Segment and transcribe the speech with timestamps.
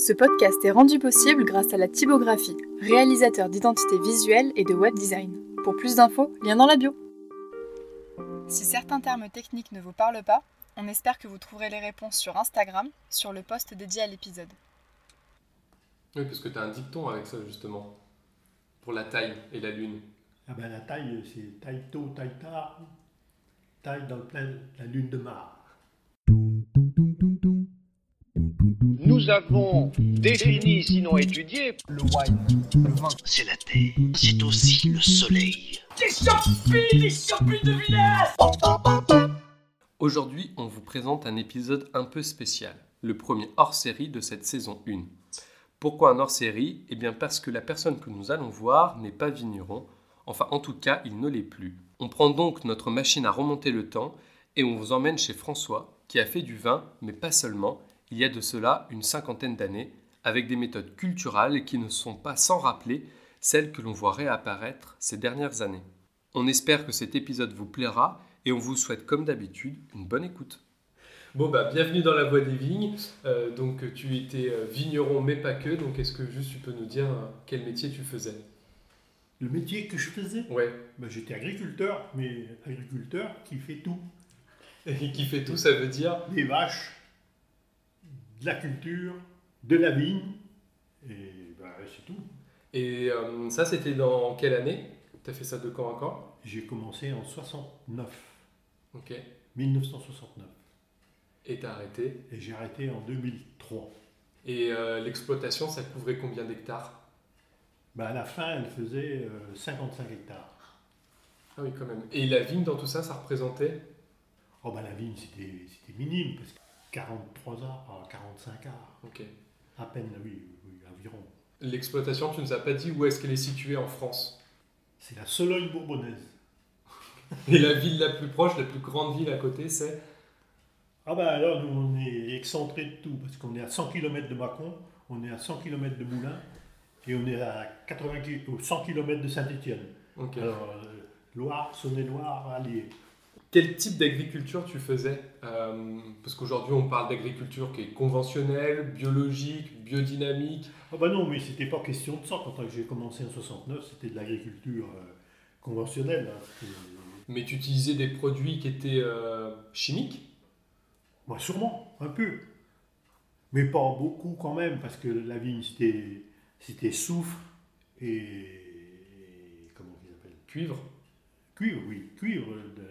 [0.00, 4.94] Ce podcast est rendu possible grâce à la typographie, réalisateur d'identité visuelle et de web
[4.94, 5.36] design.
[5.62, 6.96] Pour plus d'infos, lien dans la bio.
[8.48, 10.42] Si certains termes techniques ne vous parlent pas,
[10.78, 14.48] on espère que vous trouverez les réponses sur Instagram, sur le post dédié à l'épisode.
[16.16, 17.94] Oui, parce que tu as un dicton avec ça, justement,
[18.80, 20.00] pour la taille et la lune.
[20.48, 22.80] Ah ben la taille, c'est taille tôt, taille tard,
[23.82, 25.59] taille dans le plein, la lune de Mars.
[28.82, 33.08] Nous avons défini, sinon étudié, le wine, le vin.
[33.26, 35.80] C'est la terre, c'est aussi le soleil.
[35.98, 38.28] Des champignons, des champignons de village
[39.98, 44.80] Aujourd'hui, on vous présente un épisode un peu spécial, le premier hors-série de cette saison
[44.88, 45.02] 1.
[45.78, 46.86] Pourquoi un hors-série?
[46.88, 49.86] Eh bien parce que la personne que nous allons voir n'est pas vigneron,
[50.24, 51.76] enfin en tout cas il ne l'est plus.
[51.98, 54.14] On prend donc notre machine à remonter le temps
[54.56, 57.78] et on vous emmène chez François, qui a fait du vin, mais pas seulement,
[58.10, 59.92] il y a de cela une cinquantaine d'années,
[60.24, 63.06] avec des méthodes culturales qui ne sont pas sans rappeler
[63.40, 65.82] celles que l'on voit réapparaître ces dernières années.
[66.34, 70.24] On espère que cet épisode vous plaira et on vous souhaite comme d'habitude une bonne
[70.24, 70.60] écoute.
[71.34, 72.96] Bon bah bienvenue dans la voie des vignes.
[73.24, 75.70] Euh, donc tu étais euh, vigneron mais pas que.
[75.70, 78.34] Donc est-ce que juste tu peux nous dire euh, quel métier tu faisais?
[79.40, 80.44] Le métier que je faisais?
[80.50, 80.70] Ouais.
[80.98, 83.98] ben, J'étais agriculteur, mais agriculteur qui fait tout.
[84.86, 86.26] Et qui fait tout, ça veut dire?
[86.34, 86.92] Des vaches,
[88.40, 89.14] de la culture,
[89.64, 90.32] de la vigne,
[91.08, 92.18] et ben, c'est tout.
[92.72, 94.86] Et euh, ça c'était dans quelle année?
[95.22, 96.36] T'as fait ça de quand à quand?
[96.44, 98.08] J'ai commencé en 69,
[98.94, 99.12] Ok.
[99.56, 100.46] 1969,
[101.46, 102.20] Et t'as arrêté?
[102.32, 103.90] et j'ai arrêté en 2003.
[104.46, 106.98] Et euh, l'exploitation, ça couvrait combien d'hectares?
[107.96, 110.78] Ben, à la fin, elle faisait euh, 55 hectares.
[111.58, 112.02] Ah oui quand même.
[112.12, 113.82] Et la vigne dans tout ça, ça représentait?
[114.62, 116.58] Oh ben, la vigne, c'était c'était minime, parce que
[116.92, 119.22] 43 arbres, 45 arbres, Ok.
[119.78, 121.18] à peine, oui, oui environ.
[121.60, 124.40] L'exploitation, tu nous as pas dit où est-ce qu'elle est située en France?
[124.98, 126.26] C'est la Sologne bourbonnaise.
[127.48, 130.02] Et la ville la plus proche, la plus grande ville à côté, c'est?
[131.06, 134.28] Ah ben alors, nous, on est excentré de tout, parce qu'on est à 100 km
[134.28, 134.74] de Mâcon,
[135.08, 136.38] on est à 100 km de Moulins,
[137.06, 139.80] et on est à 80 ki- ou 100 km de Saint-Étienne.
[140.18, 140.84] Alors, euh,
[141.34, 142.88] Loire, Saône-et-Loire, Allier.
[143.50, 145.20] Quel type d'agriculture tu faisais?
[145.44, 150.68] Euh, Parce qu'aujourd'hui, on parle d'agriculture qui est conventionnelle, biologique, biodynamique.
[150.92, 152.36] Ah ben non, mais c'était pas question de ça.
[152.44, 155.12] Quand j'ai commencé en 69, c'était de l'agriculture euh,
[155.62, 156.30] conventionnelle.
[156.34, 156.66] hein.
[157.28, 160.20] Mais tu utilisais des produits qui étaient euh, chimiques?
[161.26, 162.40] Moi, sûrement, un peu.
[163.52, 166.22] Mais pas beaucoup quand même, parce que la vigne, c'était,
[166.60, 167.36] c'était soufre
[168.00, 168.46] et.
[169.74, 170.78] Comment ils appellent Cuivre
[171.56, 172.88] Cuivre, oui, cuivre de, de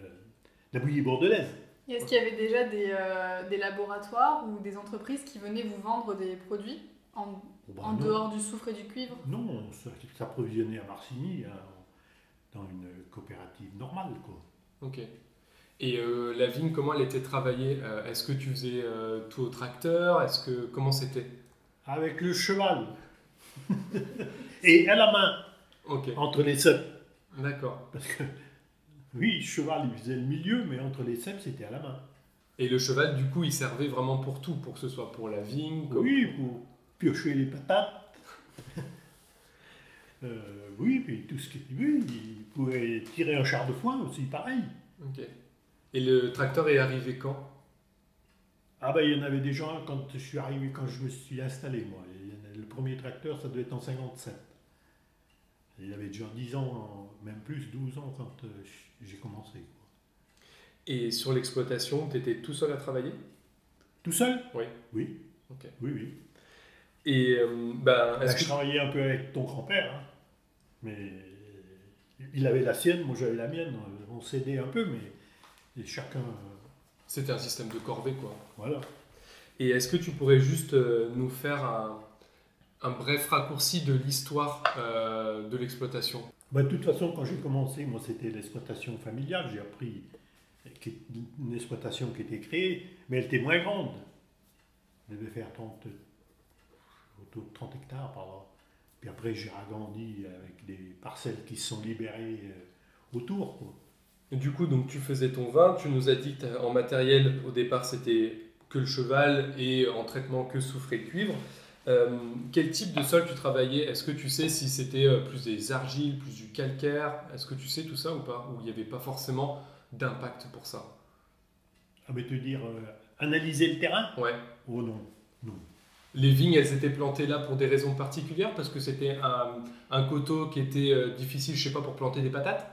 [0.72, 1.48] la bouillie bordelaise.
[1.94, 5.80] Est-ce qu'il y avait déjà des, euh, des laboratoires ou des entreprises qui venaient vous
[5.82, 6.80] vendre des produits
[7.14, 7.26] en,
[7.68, 9.16] Oh, bah en dehors du soufre et du cuivre?
[9.26, 9.72] Non, on
[10.18, 11.52] s'approvisionnait à Marcigny, hein,
[12.54, 14.34] dans une coopérative normale, quoi.
[14.82, 14.98] Ok.
[15.82, 19.42] Et euh, la vigne, comment elle était travaillée Euh, Est-ce que tu faisais euh, tout
[19.42, 20.20] au tracteur?
[20.22, 21.26] Est-ce que comment c'était?
[21.86, 22.88] Avec le cheval.
[24.62, 25.36] et à la main,
[25.86, 26.08] Ok.
[26.16, 26.84] entre les cèpes.
[27.38, 27.88] D'accord.
[27.92, 28.24] Parce que,
[29.14, 31.98] oui, le cheval, il faisait le milieu, mais entre les cèpes, c'était à la main.
[32.58, 35.28] Et le cheval, du coup, il servait vraiment pour tout, pour que ce soit pour
[35.28, 35.88] la vigne.
[35.88, 36.60] comme- Oui, pour
[36.98, 38.14] piocher les patates.
[40.22, 44.22] Euh, oui, puis tout ce qui oui, il pouvait tirer un char de foin aussi,
[44.22, 44.60] pareil.
[45.02, 45.18] Ok.
[45.94, 47.48] Et le tracteur est arrivé quand?
[48.82, 51.08] Ah ben il y en avait déjà un quand je suis arrivé, quand je me
[51.08, 52.00] suis installé, moi.
[52.54, 54.34] Le premier tracteur, ça devait être en 57.
[55.82, 58.48] Il avait déjà 10 ans, même plus, 12 ans quand euh,
[59.02, 59.58] j'ai commencé.
[59.58, 59.86] quoi.
[60.86, 63.12] Et sur l'exploitation, tu étais tout seul à travailler?
[64.02, 64.40] Tout seul?
[64.54, 64.64] Oui.
[64.92, 65.16] Oui.
[65.50, 65.66] Ok.
[65.80, 66.14] Oui, oui.
[67.06, 70.02] Et euh, ben, Bah, est-ce je que- travaillais un peu avec ton grand-père, hein.
[70.82, 71.12] mais
[72.34, 73.74] il avait la sienne, moi j'avais la mienne.
[74.10, 76.18] On s'aidait un peu, mais chacun.
[76.18, 76.22] euh,
[77.06, 78.34] c'était un système de corvée, quoi.
[78.56, 78.80] Voilà.
[79.58, 82.00] Et est-ce que tu pourrais juste euh, nous faire un,
[82.82, 86.22] un bref raccourci de l'histoire euh, de l'exploitation
[86.52, 89.50] Bah, de toute façon, quand j'ai commencé, moi c'était l'exploitation familiale.
[89.52, 90.02] J'ai appris
[91.44, 93.90] une exploitation qui était créée, mais elle était moins grande.
[95.10, 95.86] Elle devait faire 30,
[97.22, 98.46] autour de 30 hectares par là.
[99.00, 103.58] Puis après, j'ai agrandi avec des parcelles qui se sont libérées euh, autour.
[103.58, 103.74] quoi.
[104.30, 107.40] Et Du coup, donc tu faisais ton vin, tu nous as dit que en matériel,
[107.46, 108.38] au départ, c'était
[108.68, 111.34] que le cheval et en traitement que soufre et cuivre.
[111.90, 112.18] Euh,
[112.52, 113.84] quel type de sol tu travaillais?
[113.84, 117.24] Est-ce que tu sais si c'était euh, plus des argiles, plus du calcaire?
[117.34, 118.48] Est-ce que tu sais tout ça ou pas?
[118.50, 120.84] Ou il n'y avait pas forcément d'impact pour ça?
[122.06, 122.80] Ah, mais te dire, euh,
[123.18, 124.10] analyser le terrain?
[124.16, 124.34] Ouais.
[124.68, 125.00] Oh non,
[125.42, 125.54] non.
[126.14, 128.54] Les vignes, elles étaient plantées là pour des raisons particulières?
[128.54, 129.56] Parce que c'était un,
[129.90, 132.70] un coteau qui était euh, difficile, je sais pas, pour planter des patates?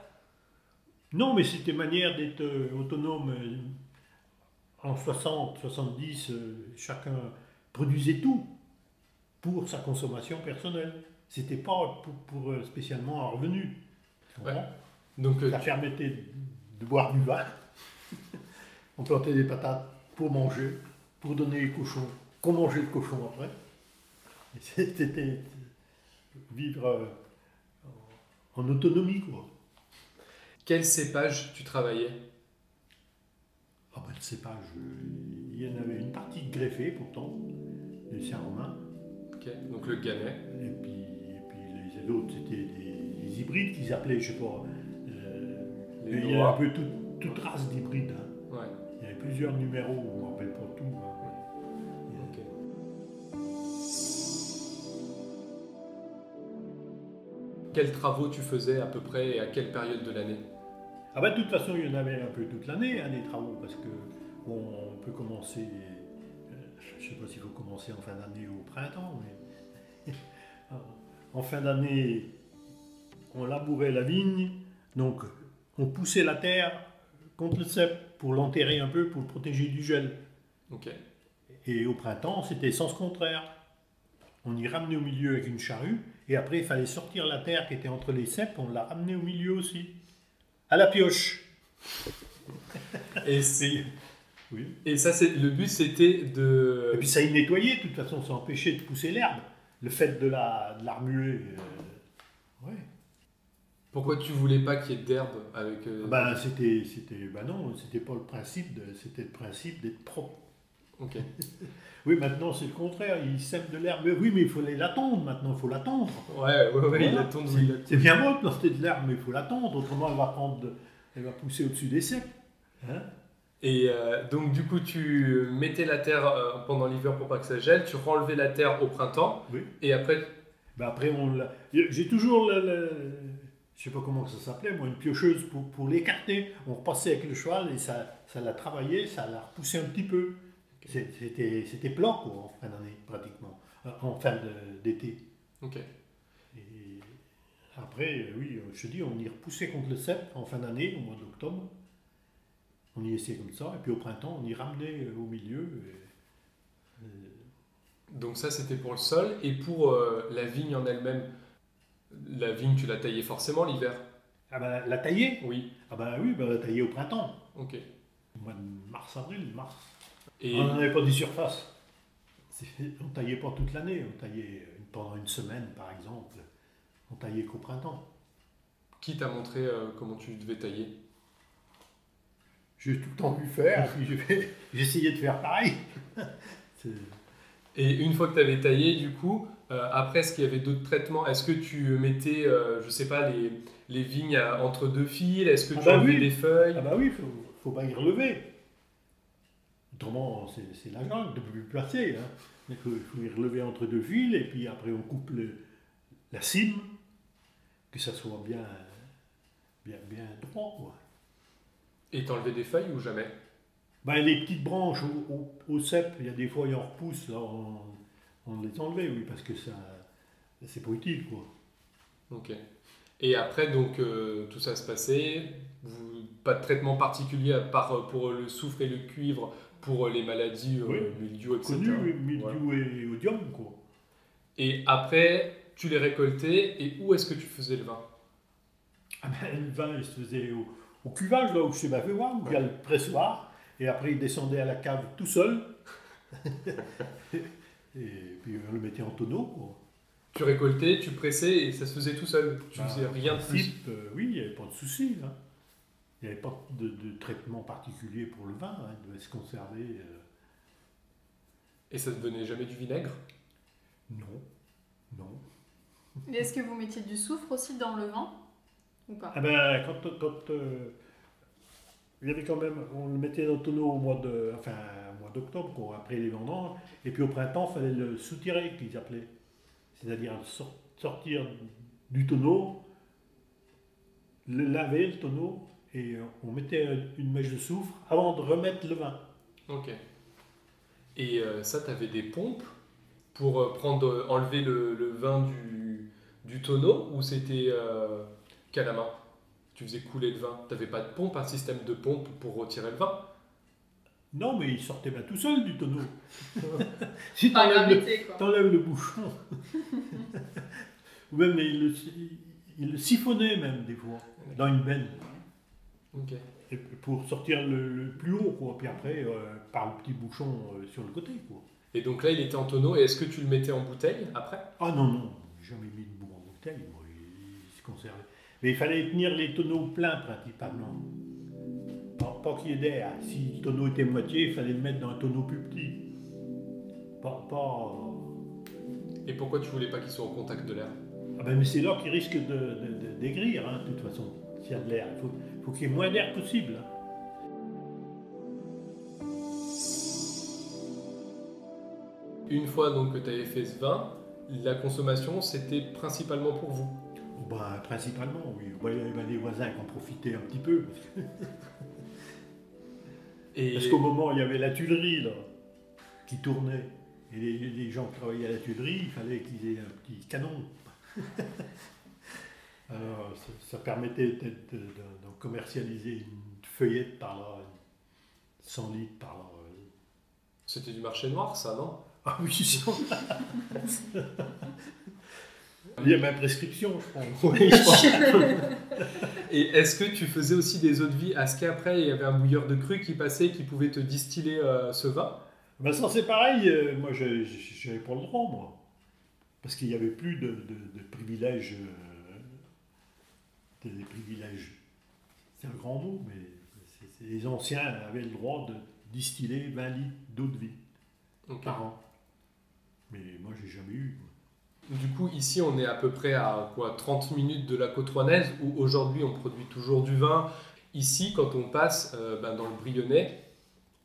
[1.12, 2.42] Non, mais c'était manière d'être
[2.74, 3.34] autonome.
[4.82, 7.14] En 60, 70, euh, chacun
[7.72, 8.46] produisait tout
[9.40, 10.92] pour sa consommation personnelle.
[11.28, 13.76] C'était pas pour, pour, euh, spécialement un revenu.
[14.34, 14.64] Tu comprends?
[15.16, 16.24] Donc euh, Ça permettait de,
[16.80, 17.44] de boire du vin.
[18.98, 19.86] On plantait des patates
[20.16, 20.78] pour manger,
[21.20, 22.08] pour donner les cochons,
[22.40, 23.50] qu'on mangeait le cochon après.
[24.60, 25.40] C'était
[26.52, 27.06] vivre euh,
[28.56, 29.46] en autonomie, quoi.
[30.64, 32.10] quel cépage tu travaillais?
[33.94, 34.64] Ah ben, le cépage,
[35.52, 37.38] il y en avait une partie de greffée pourtant,
[38.10, 38.76] des Saint-Romain,
[39.40, 40.34] Ok, Donc le gamay.
[40.60, 44.64] et puis, et puis les autres c'était des, des hybrides qu'ils appelaient, je sais pas,
[45.08, 45.56] euh,
[46.06, 48.12] Les il y a un peu toute, toute race d'hybrides.
[48.12, 48.54] hein.
[48.56, 48.66] Ouais.
[49.00, 50.84] Il y avait plusieurs numéros, on ne rappelle pas tout.
[50.84, 51.14] hein.
[57.74, 60.38] Quels travaux tu faisais à peu près et à quelle période de l'année?
[61.14, 63.22] Ah ben, de toute façon, il y en avait un peu toute l'année, hein, des
[63.28, 63.88] travaux, parce que
[64.46, 64.62] bon,
[64.94, 65.64] on peut commencer,
[66.98, 69.20] je ne sais pas s'il faut commencer en fin d'année ou au printemps,
[70.06, 70.12] mais
[71.34, 72.30] en fin d'année,
[73.34, 74.50] on labourait la vigne,
[74.96, 75.22] donc
[75.78, 76.84] on poussait la terre
[77.36, 80.16] contre le cep pour l'enterrer un peu, pour le protéger du gel.
[81.66, 83.44] Et au printemps, c'était sens contraire.
[84.44, 87.68] On y ramenait au milieu avec une charrue, et après, il fallait sortir la terre
[87.68, 89.90] qui était entre les ceps, on la ramenait au milieu aussi.
[90.70, 91.44] À la pioche.
[93.26, 93.84] Et, c'est-
[94.50, 94.66] Oui.
[94.86, 96.92] et ça, c'est le but, c'était de.
[96.94, 99.40] Et puis ça y nettoyait, de toute façon, ça empêchait de pousser l'herbe.
[99.82, 101.34] Le fait de la, de la remuer.
[101.34, 102.76] euh, ouais.
[103.92, 105.86] Pourquoi tu voulais pas qu'il y ait d'herbe avec.
[105.86, 110.04] euh, Ben, c'était, c'était, ben non, c'était pas le principe, de, c'était le principe d'être
[110.04, 110.38] propre.
[111.00, 111.16] Ok.
[112.06, 114.00] Oui, maintenant c'est le contraire, ils sèment de l'herbe.
[114.06, 116.10] Mais oui, mais il faut l'attendre maintenant, il faut l'attendre.
[116.38, 117.20] Ouais, ouais, ouais, il Voilà.
[117.26, 117.82] attend de- C'est- il attend.
[117.84, 120.60] C'est bien beau de planter de l'herbe, mais il faut l'attendre, autrement elle va prendre,
[120.60, 120.72] de-
[121.14, 122.26] elle va pousser au-dessus des ceps.
[122.88, 123.02] Hein
[123.62, 127.46] Et euh, donc, du coup, tu mettais la terre euh, pendant l'hiver pour pas que
[127.46, 129.60] ça gèle, tu renlevais la terre au printemps, oui.
[129.82, 130.26] et après.
[130.76, 132.90] Ben après, on l'a- j'ai toujours le, le-
[133.76, 136.52] je sais pas comment ça s'appelait, moi, une piocheuse pour, pour l'écarter.
[136.68, 140.04] On repassait avec le cheval et ça, ça l'a travaillé, ça l'a repoussé un petit
[140.04, 140.34] peu.
[140.86, 145.18] C'était, c'était plat, quoi, en fin d'année, pratiquement, euh, en fin de- d'été.
[145.62, 145.76] Ok.
[146.56, 146.60] Et
[147.76, 151.00] après, oui, je te dis, on y repoussait contre le cep en fin d'année, au
[151.00, 151.68] mois d'octobre.
[152.98, 155.62] On y essayait comme ça, et puis au printemps, on y ramenait euh, au milieu.
[155.62, 157.08] et, euh,
[158.12, 161.22] Donc, ça, c'était pour le sol, et pour euh, la vigne en elle-même.
[162.28, 163.94] La vigne, tu la taillais forcément l'hiver
[164.50, 165.72] ah ben, la tailler Oui.
[165.90, 167.34] Ah ben oui, ben, la tailler au printemps.
[167.54, 167.76] Ok.
[168.34, 169.74] Au mois de mars-avril, mars.
[170.40, 170.54] Et.
[170.58, 171.66] On n'en avait pas des surfaces.
[172.50, 172.66] C'est-
[173.04, 176.38] On taillait pas toute l'année, on taillait pendant une semaine par exemple.
[177.10, 178.08] On taillait qu'au printemps.
[179.00, 180.88] Qui t'a montré euh, comment tu devais tailler?
[182.78, 184.48] J'ai tout le temps vu faire, et puis
[184.80, 185.72] essayé de faire pareil.
[187.76, 190.58] Et une fois que tu avais taillé, du coup, euh, après, est-ce qu'il y avait
[190.58, 191.26] d'autres traitements?
[191.26, 193.52] Est-ce que tu mettais, euh, je sais pas, les,
[193.88, 195.46] les vignes à- entre deux fils?
[195.46, 196.20] Est-ce que Ah tu bah enlevais oui.
[196.20, 196.74] des feuilles?
[196.76, 198.42] Ah bah oui, il faut, faut pas y relever.
[199.94, 202.16] Autrement, c'est la jungle de plus placer.
[202.16, 202.28] Hein.
[202.68, 205.56] Il faut, faut y relever entre deux fils, et puis après on coupe le-
[206.32, 206.78] la cime,
[207.90, 208.64] que ça soit bien,
[209.86, 210.74] bien, bien droit.
[210.78, 210.94] Quoi.
[212.12, 213.26] Et t'enlevais des feuilles ou jamais?
[214.04, 216.82] Ben, les petites branches au, au- au cep, il y a des fois, il en
[216.82, 217.78] repousse, là, on,
[218.46, 219.72] on les enlevait, oui, parce que ça,
[220.66, 221.44] c'est pas utile, quoi.
[222.30, 222.52] Ok.
[223.20, 225.44] Et après, donc, euh, tout ça se passait.
[225.82, 230.06] Vous- pas de traitement particulier à part euh, pour le soufre et le cuivre, pour
[230.06, 231.00] euh, les maladies, euh, Oui.
[231.20, 231.74] mildiou, etc.
[231.74, 233.72] Connu, et odium, quoi.
[234.58, 238.00] Et après, tu les récoltais et où est-ce que tu faisais le vin?
[239.22, 240.66] Ah ben, le vin, il se faisait au,
[241.04, 243.52] au cuvage, là, où je sais pas fait voir, où il y a le pressoir,
[243.80, 245.62] et après, il descendait à la cave tout seul.
[247.34, 247.38] et
[248.42, 249.74] puis, on le mettait en tonneau, quoi.
[250.34, 252.60] Tu récoltais, tu pressais et ça se faisait tout seul.
[252.70, 253.72] Tu Ben, faisais rien de plus.
[253.88, 255.34] euh, oui, il n'y avait pas de souci, là.
[256.20, 259.28] Il n'y avait pas de, de traitement particulier pour le vin, hein, il devait se
[259.28, 259.80] conserver.
[259.82, 260.18] euh,
[261.90, 263.10] Et ça ne devenait jamais du vinaigre?
[264.10, 264.40] Non,
[265.16, 265.30] non.
[266.32, 268.32] Et est-ce que vous mettiez du soufre aussi dans le vin?
[269.08, 270.90] Ou pas Ah ben, quand, quand euh,
[272.22, 274.72] il y avait quand même, on le mettait dans le tonneau au mois de, enfin,
[275.16, 278.72] au mois d'octobre, quoi, après les vendanges, et puis au printemps, il fallait le soutirer,
[278.76, 279.28] qu'ils appelaient.
[279.96, 281.46] C'est-à-dire sor- sortir
[282.10, 282.82] du tonneau,
[284.48, 286.88] le laver le tonneau, et euh, on mettait
[287.18, 289.14] une mèche de soufre avant de remettre le vin.
[289.68, 289.88] Ok.
[291.16, 292.62] Et euh, ça, tu avais des pompes
[293.34, 296.10] pour prendre, enlever le, le vin du,
[296.44, 298.24] du tonneau ou c'était euh,
[298.72, 299.08] qu'à la main
[299.74, 300.60] Tu faisais couler le vin.
[300.68, 303.20] Tu n'avais pas de pompe, un système de pompe pour retirer le vin?
[304.34, 306.02] Non, mais il sortait bien tout seul du tonneau.
[307.34, 308.36] si Par t'enlèves le, gravité, quoi.
[308.36, 309.32] t'enlèves le bouchon.
[311.32, 311.94] Ou même il le,
[312.78, 314.18] il le siphonnait même des fois,
[314.56, 315.08] dans une benne.
[316.14, 316.32] Ok.
[316.70, 318.76] Et pour sortir le, le plus haut, quoi.
[318.76, 321.62] Puis après, euh, par le petit bouchon euh, sur le côté, quoi.
[321.94, 322.96] Et donc là, il était en tonneau.
[322.96, 324.62] Et est-ce que tu le mettais en bouteille après?
[324.78, 325.32] Ah non, non,
[325.62, 328.18] j'ai jamais mis de bout en bouteille, moi, il, il se conservait.
[328.62, 330.94] Mais il fallait tenir les tonneaux pleins, principalement.
[332.18, 333.12] Pas, pas qu'il y ait d'air.
[333.20, 335.90] Si le tonneau était moitié, il fallait le mettre dans un tonneau plus petit.
[337.22, 337.46] Pas...
[337.48, 337.94] pas
[339.28, 340.88] Et pourquoi tu voulais pas qu'il soit au contact de l'air?
[341.38, 344.24] Ah ben, mais c'est là qu'il risque de, de- hein, de toute façon,
[344.62, 345.06] s'il y a de l'air.
[345.14, 345.30] Il faut,
[345.64, 346.74] faut qu'il y ait moins d'air possible.
[346.80, 346.84] hein.
[352.50, 354.14] Une fois donc que tu avais fait ce vin,
[354.50, 356.88] la consommation, c'était principalement pour vous?
[357.48, 358.64] Ben, principalement, oui.
[358.84, 360.86] Il y avait des voisins qui en profitaient un petit peu.
[363.54, 365.30] Et Parce qu'au moment, il y avait la tuilerie, là,
[366.26, 366.84] qui tournait.
[367.32, 370.26] Et les, les gens qui travaillaient à la tuilerie, il fallait qu'ils aient un petit
[370.26, 370.62] canon.
[372.90, 377.58] Alors, ça, ça permettait peut-être de, de- de commercialiser une feuillette par là,
[378.62, 379.44] 100 litres par là.
[380.66, 381.98] c'était du marché noir, ça, non?
[382.24, 382.90] Ah oui, ça.
[386.04, 387.24] Il y a ma prescription, je pense.
[387.52, 388.04] Oui, je pense.
[389.50, 392.24] Et est-ce que tu faisais aussi des eaux de vie Est-ce qu'après, il y avait
[392.24, 395.38] un bouilleur de cru qui passait, qui pouvait te distiller euh, ce vin?
[395.80, 398.76] Ben ça c'est pareil, euh, moi je n'avais pas le droit moi.
[399.62, 401.76] Parce qu'il n'y avait plus de, de- de privilèges.
[401.80, 401.84] euh,
[403.88, 404.72] des privilèges.
[405.60, 408.74] C'est un grand mot, mais les anciens avaient le droit de
[409.12, 410.72] distiller 20 litres d'eau de vie
[411.64, 412.02] par an.
[413.12, 414.18] Mais moi j'ai jamais eu.
[414.90, 418.08] Du coup, ici, on est à peu près à quoi 30 minutes de la côte
[418.10, 420.50] rouennaise, où aujourd'hui, on produit toujours du vin.
[420.94, 423.42] Ici, quand on passe euh, ben, dans le Brionnais,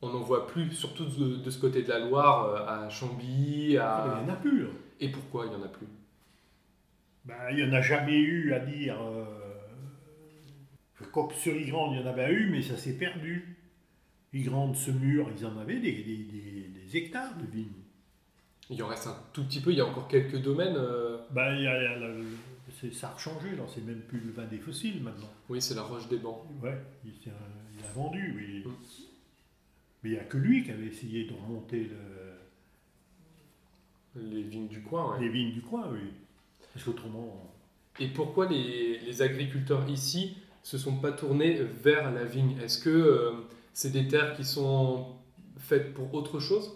[0.01, 3.77] on n'en voit plus, surtout de, de ce côté de la Loire, euh, à Chambly.
[3.77, 4.17] À...
[4.19, 4.63] Il n'y en a plus.
[4.63, 4.69] là.
[4.99, 5.87] Et pourquoi il n'y en a plus?
[7.23, 8.97] Ben, il n'y en a jamais eu à dire.
[9.01, 9.23] Euh,
[11.37, 13.57] sur Ygrande, il y en avait eu, mais ça s'est perdu.
[14.33, 17.82] Ygrande, Semur, ils en avaient des, des- des- des hectares de vignes.
[18.69, 20.75] Il en reste un tout petit peu, il y a encore quelques domaines.
[20.77, 22.23] euh, il y a- il y a le-
[22.79, 23.63] c'est- ça a changé, là.
[23.73, 25.29] C'est même plus le vin des fossiles maintenant.
[25.49, 26.43] Oui, c'est la Roche des Bancs.
[26.61, 27.31] Ouais, il, il
[27.85, 28.63] a vendu, oui.
[28.65, 28.73] Mm.
[30.03, 31.89] Mais il n'y a que lui qui avait essayé de remonter
[34.15, 35.21] le- Les vignes du coin, ouais.
[35.21, 36.11] les vignes du coin, oui.
[36.73, 37.49] Parce qu'autrement,
[37.99, 41.53] Et pourquoi les, les agriculteurs ici se sont pas tournés
[41.83, 42.57] vers la vigne?
[42.59, 43.31] Est-ce que euh,
[43.73, 45.15] c'est des terres qui sont
[45.59, 46.71] faites pour autre chose?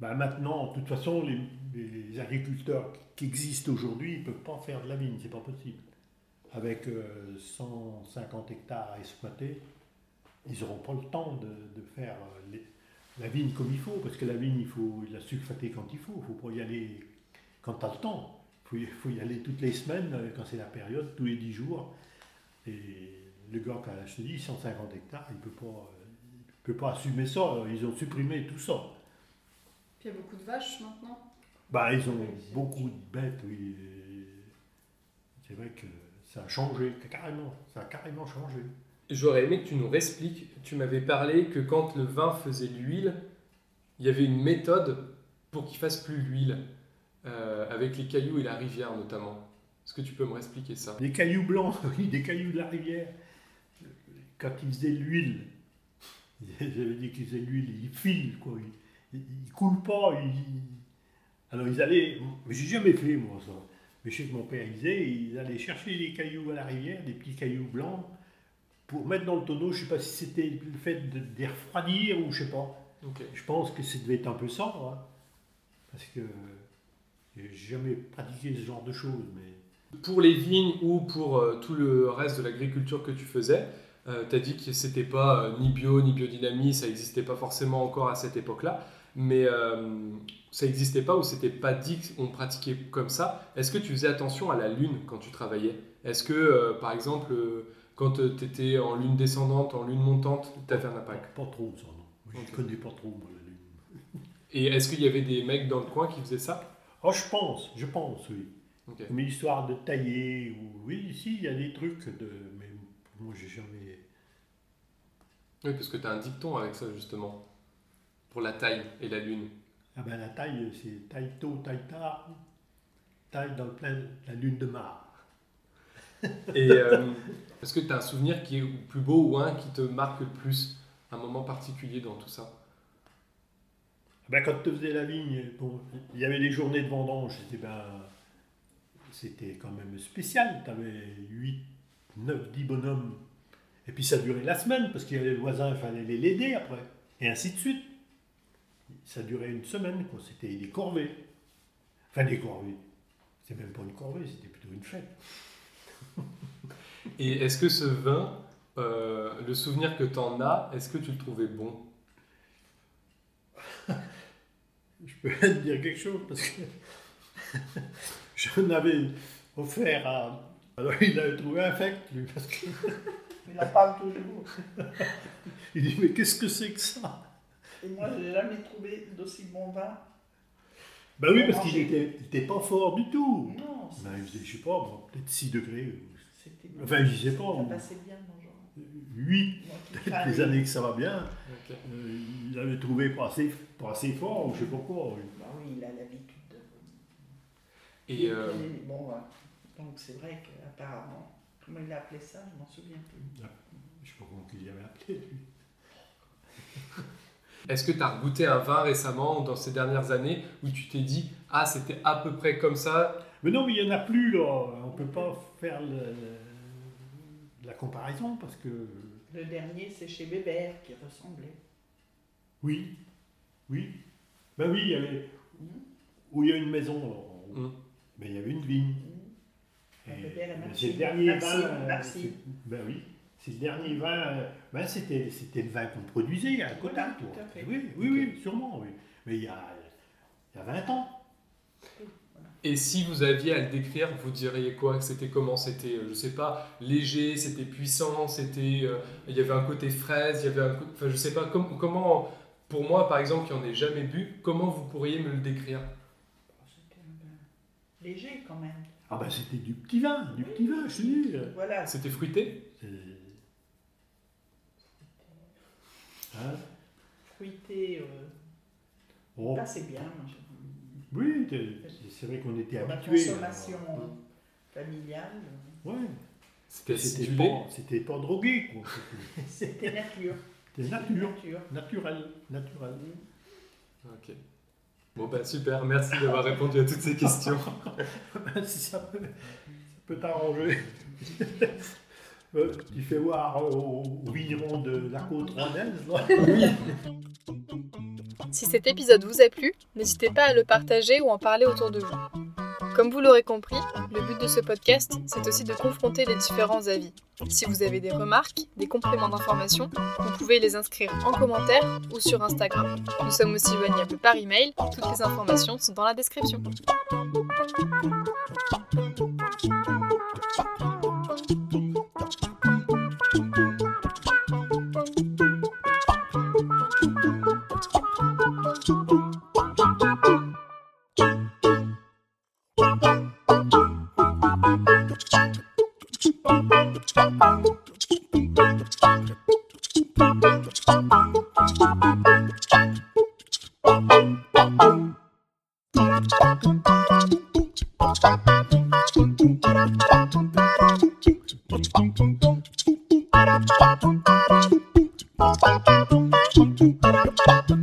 [0.00, 4.88] Ben maintenant, de toute façon, les, agriculteurs qui existent aujourd'hui, ne peuvent pas faire de
[4.88, 5.78] la vigne, c'est pas possible.
[6.52, 9.60] Avec euh, 150 hectares à exploiter,
[10.50, 12.16] ils n'auront pas le temps de, faire
[12.52, 12.56] euh,
[13.20, 15.98] la vigne comme il faut, parce que la vigne, il faut la sulfater quand il
[15.98, 17.00] faut, il faut pas y aller
[17.62, 18.34] quand tu as le temps.
[18.72, 21.52] Il faut, y- aller toutes les semaines, euh, quand c'est la période, tous les 10
[21.52, 21.94] jours.
[22.66, 23.12] Et
[23.52, 26.04] le gars a, je te dis, 150 hectares, il ne peut, pas, euh,
[26.64, 28.74] peut pas assumer ça, ils ont supprimé tout ça.
[29.98, 31.18] Puis il y a beaucoup de vaches maintenant.
[31.70, 33.74] Bah, ils ont beaucoup de bêtes, oui.
[35.46, 35.86] C'est vrai que
[36.24, 37.54] ça a changé, carrément.
[37.72, 38.60] Ça a carrément changé.
[39.10, 40.62] J'aurais aimé que tu nous réexpliques.
[40.62, 43.14] Tu m'avais parlé que quand le vin faisait l'huile,
[43.98, 45.08] il y avait une méthode
[45.50, 46.58] pour qu'il fasse plus l'huile,
[47.24, 49.48] euh, avec les cailloux et la rivière notamment.
[49.84, 50.96] Est-ce que tu peux me réexpliquer ça?
[51.00, 53.08] Des cailloux blancs, oui, des cailloux de la rivière.
[54.36, 55.46] Quand ils faisaient de l'huile,
[56.60, 58.52] j'avais dit qu'ils faisaient de l'huile, ils filent, quoi.
[58.58, 58.72] Ils,
[59.12, 60.12] ils coulent pas.
[60.22, 60.34] ils-
[61.50, 62.18] Alors ils allaient.
[62.48, 63.52] J'ai jamais fait, moi, ça.
[64.04, 67.02] Mais je sais que mon père disait, ils allaient chercher des cailloux à la rivière,
[67.04, 68.04] des petits cailloux blancs,
[68.86, 69.72] pour mettre dans le tonneau.
[69.72, 72.74] Je sais pas si c'était le fait de, les refroidir ou je sais pas.
[73.34, 74.98] Je pense que ça devait être un peu ça, hein,
[75.92, 76.20] parce que
[77.36, 79.24] j'ai jamais pratiqué ce genre de choses.
[79.36, 83.68] Mais Pour les vignes ou pour euh, tout le reste de l'agriculture que tu faisais,
[84.30, 87.84] tu as dit que c'était pas euh, ni bio ni biodynamie, ça n'existait pas forcément
[87.84, 88.86] encore à cette époque-là,
[89.16, 90.10] mais euh,
[90.50, 93.50] ça n'existait pas ou c'était pas dit qu'on pratiquait comme ça.
[93.56, 95.78] Est-ce que tu faisais attention à la lune quand tu travaillais?
[96.04, 100.52] Est-ce que, euh, par exemple, euh, quand tu étais en lune descendante, en lune montante,
[100.66, 101.34] tu avais un impact?
[101.34, 102.04] Pas trop ça, non.
[102.32, 102.56] Je Ok.
[102.56, 104.20] connais pas trop, moi, la lune.
[104.52, 106.78] Et est-ce qu'il y avait des mecs dans le coin qui faisaient ça?
[107.02, 108.46] Oh, je pense, je pense, oui.
[109.10, 110.86] Mais histoire de tailler, ou...
[110.86, 112.30] oui, ici, il y a des trucs de.
[112.58, 112.66] Mais
[113.20, 113.98] moi, j'ai jamais.
[115.64, 117.46] Oui, parce que tu as un dicton avec ça, justement,
[118.38, 119.48] pour la taille et la lune.
[119.96, 122.28] Ah ben la taille, c'est taille tôt, taille tard,
[123.32, 125.08] taille dans le plein de la lune de mars.
[126.54, 127.10] Et euh,
[127.60, 130.20] est-ce que tu as un souvenir qui est plus beau ou un qui te marque
[130.20, 130.76] le plus
[131.10, 132.48] Un moment particulier dans tout ça?
[134.28, 135.80] Ben, quand tu faisais la vigne, bon,
[136.14, 137.86] il y avait les journées de vendange, c'était ben,
[139.10, 140.62] c'était quand même spécial.
[140.64, 141.60] Tu avais 8,
[142.18, 143.16] 9, 10 bonhommes.
[143.88, 146.18] Et puis ça durait la semaine, parce qu'il y avait les voisins, il fallait les
[146.18, 146.84] l'aider après.
[147.20, 147.82] Et ainsi de suite.
[149.08, 150.20] Ça durait une semaine, quoi.
[150.20, 151.10] C'était des corvées.
[152.10, 152.76] Enfin, des corvées.
[153.42, 155.08] C'était même pas une corvée, c'était plutôt une fête.
[157.18, 158.38] Et est-ce que ce vin,
[158.76, 161.86] euh, le souvenir que tu en as, est-ce que tu le trouvais bon?
[165.06, 166.60] Je peux te dire quelque chose parce que
[168.34, 169.08] je n'avais
[169.56, 170.52] offert à.
[170.76, 172.66] Alors il avait trouvé infect, lui, parce que.
[173.50, 174.44] Il en parle toujours.
[175.74, 177.27] Il dit Mais qu'est-ce que c'est que ça?
[177.84, 179.98] Et moi, je n'ai jamais trouvé d'aussi bon vin.
[181.18, 183.52] Ben oui, parce qu'il était, il était pas fort du tout.
[183.58, 185.94] Non, Ben, il faisait, je sais pas, peut-être 6 degrés.
[186.82, 187.56] Enfin, je sais pas.
[187.56, 188.52] Ça passait bien le genre.
[189.16, 191.28] 8, Moi qui peut-être les années que ça va bien.
[191.70, 192.20] Euh,
[192.50, 195.14] il avait trouvé pas assez, pas assez fort, ou je sais pas quoi.
[195.14, 195.22] oui.
[195.38, 196.56] Bah oui, il a l'habitude de.
[198.12, 198.52] Et euh,
[198.86, 199.16] Bon, ouais.
[199.76, 203.42] Donc c'est vrai qu'apparemment, comment il a appelé ça, je m'en souviens plus.
[204.04, 205.38] Je sais pas comment il y avait appelé, lui.
[207.68, 211.00] est-ce que tu as goûté un vin récemment, dans ces dernières années, où tu t'es
[211.00, 213.14] dit Ah, c'était à peu près comme ça?
[213.42, 214.64] Mais non, mais il n'y en a plus, là.
[214.84, 218.68] On peut pas faire le- le- la comparaison, parce que.
[219.34, 221.52] Le dernier, c'est chez Bébert qui ressemblait.
[222.62, 222.96] Oui,
[223.70, 223.90] oui.
[224.56, 225.28] Ben oui, il y avait.
[226.32, 227.60] Où il y a une maison, là, en haut.
[227.68, 227.72] Mm.
[228.18, 228.94] Ben, il y avait une vigne.
[230.06, 230.72] Maxime.
[230.74, 231.60] c'est le dernier vin.
[231.60, 232.22] euh, Maxime.
[232.22, 233.02] c'est- Ben oui.
[233.38, 234.08] C'est le dernier vin.
[234.10, 236.94] euh, Ben c'était, c'était le vin qu'on produisait à côté.
[236.94, 237.28] Voilà, toi.
[237.32, 237.64] tout à fait.
[237.66, 238.88] Oui, oui, oui, sûrement, oui.
[239.26, 239.58] Mais il y a,
[240.54, 241.08] il y a 20 ans.
[242.64, 245.00] Et si vous aviez à le décrire, vous diriez quoi?
[245.00, 245.56] C'était comment?
[245.56, 249.88] C'était, euh, je sais pas, léger, c'était puissant, c'était, euh, il y avait un côté
[249.90, 252.30] fraise, il y avait un, enfin je sais pas, com- comment,
[252.68, 255.80] pour moi par exemple qui en ai jamais bu, comment vous pourriez me le décrire?
[256.66, 257.36] C'était un vin
[258.02, 258.72] léger quand même.
[259.08, 261.30] Ah ben c'était du petit vin, du petit vin, je te dis.
[261.34, 261.86] euh, Voilà.
[261.86, 262.67] C'était fruité?
[266.38, 266.56] Hein?
[267.36, 268.26] Fruité, euh,
[269.36, 270.00] Oh, passait bien.
[270.26, 271.46] je- oui,
[272.10, 273.24] c'est vrai qu'on était Pour la habitués.
[273.26, 274.00] consommation alors.
[274.02, 275.32] euh, familiale,
[275.86, 276.08] euh, Ouais.
[276.68, 278.82] C'était pas, c'était pas drogué, quoi.
[279.48, 280.34] C'était- nature.
[280.76, 281.60] C'était nature, nature.
[281.72, 282.94] naturel, naturel.
[284.04, 284.34] Ok.
[285.16, 287.58] Bon bah super, merci d'avoir répondu à toutes ces questions.
[288.64, 289.26] si ça peut, ça
[290.06, 290.78] peut t'arranger.
[292.54, 295.92] Euh, tu fais voir au, au vigneron de la côte rondaise.
[298.50, 301.90] Si cet épisode vous a plu, n'hésitez pas à le partager ou en parler autour
[301.90, 302.16] de vous.
[302.96, 303.76] Comme vous l'aurez compris,
[304.12, 307.12] le but de ce podcast, c'est aussi de confronter les différents avis.
[307.48, 312.18] Si vous avez des remarques, des compléments d'information, vous pouvez les inscrire en commentaire ou
[312.18, 312.96] sur Instagram.
[313.22, 316.60] Nous sommes aussi joignables par email, toutes les informations sont dans la description.
[353.38, 353.70] Thank
[357.70, 357.77] you.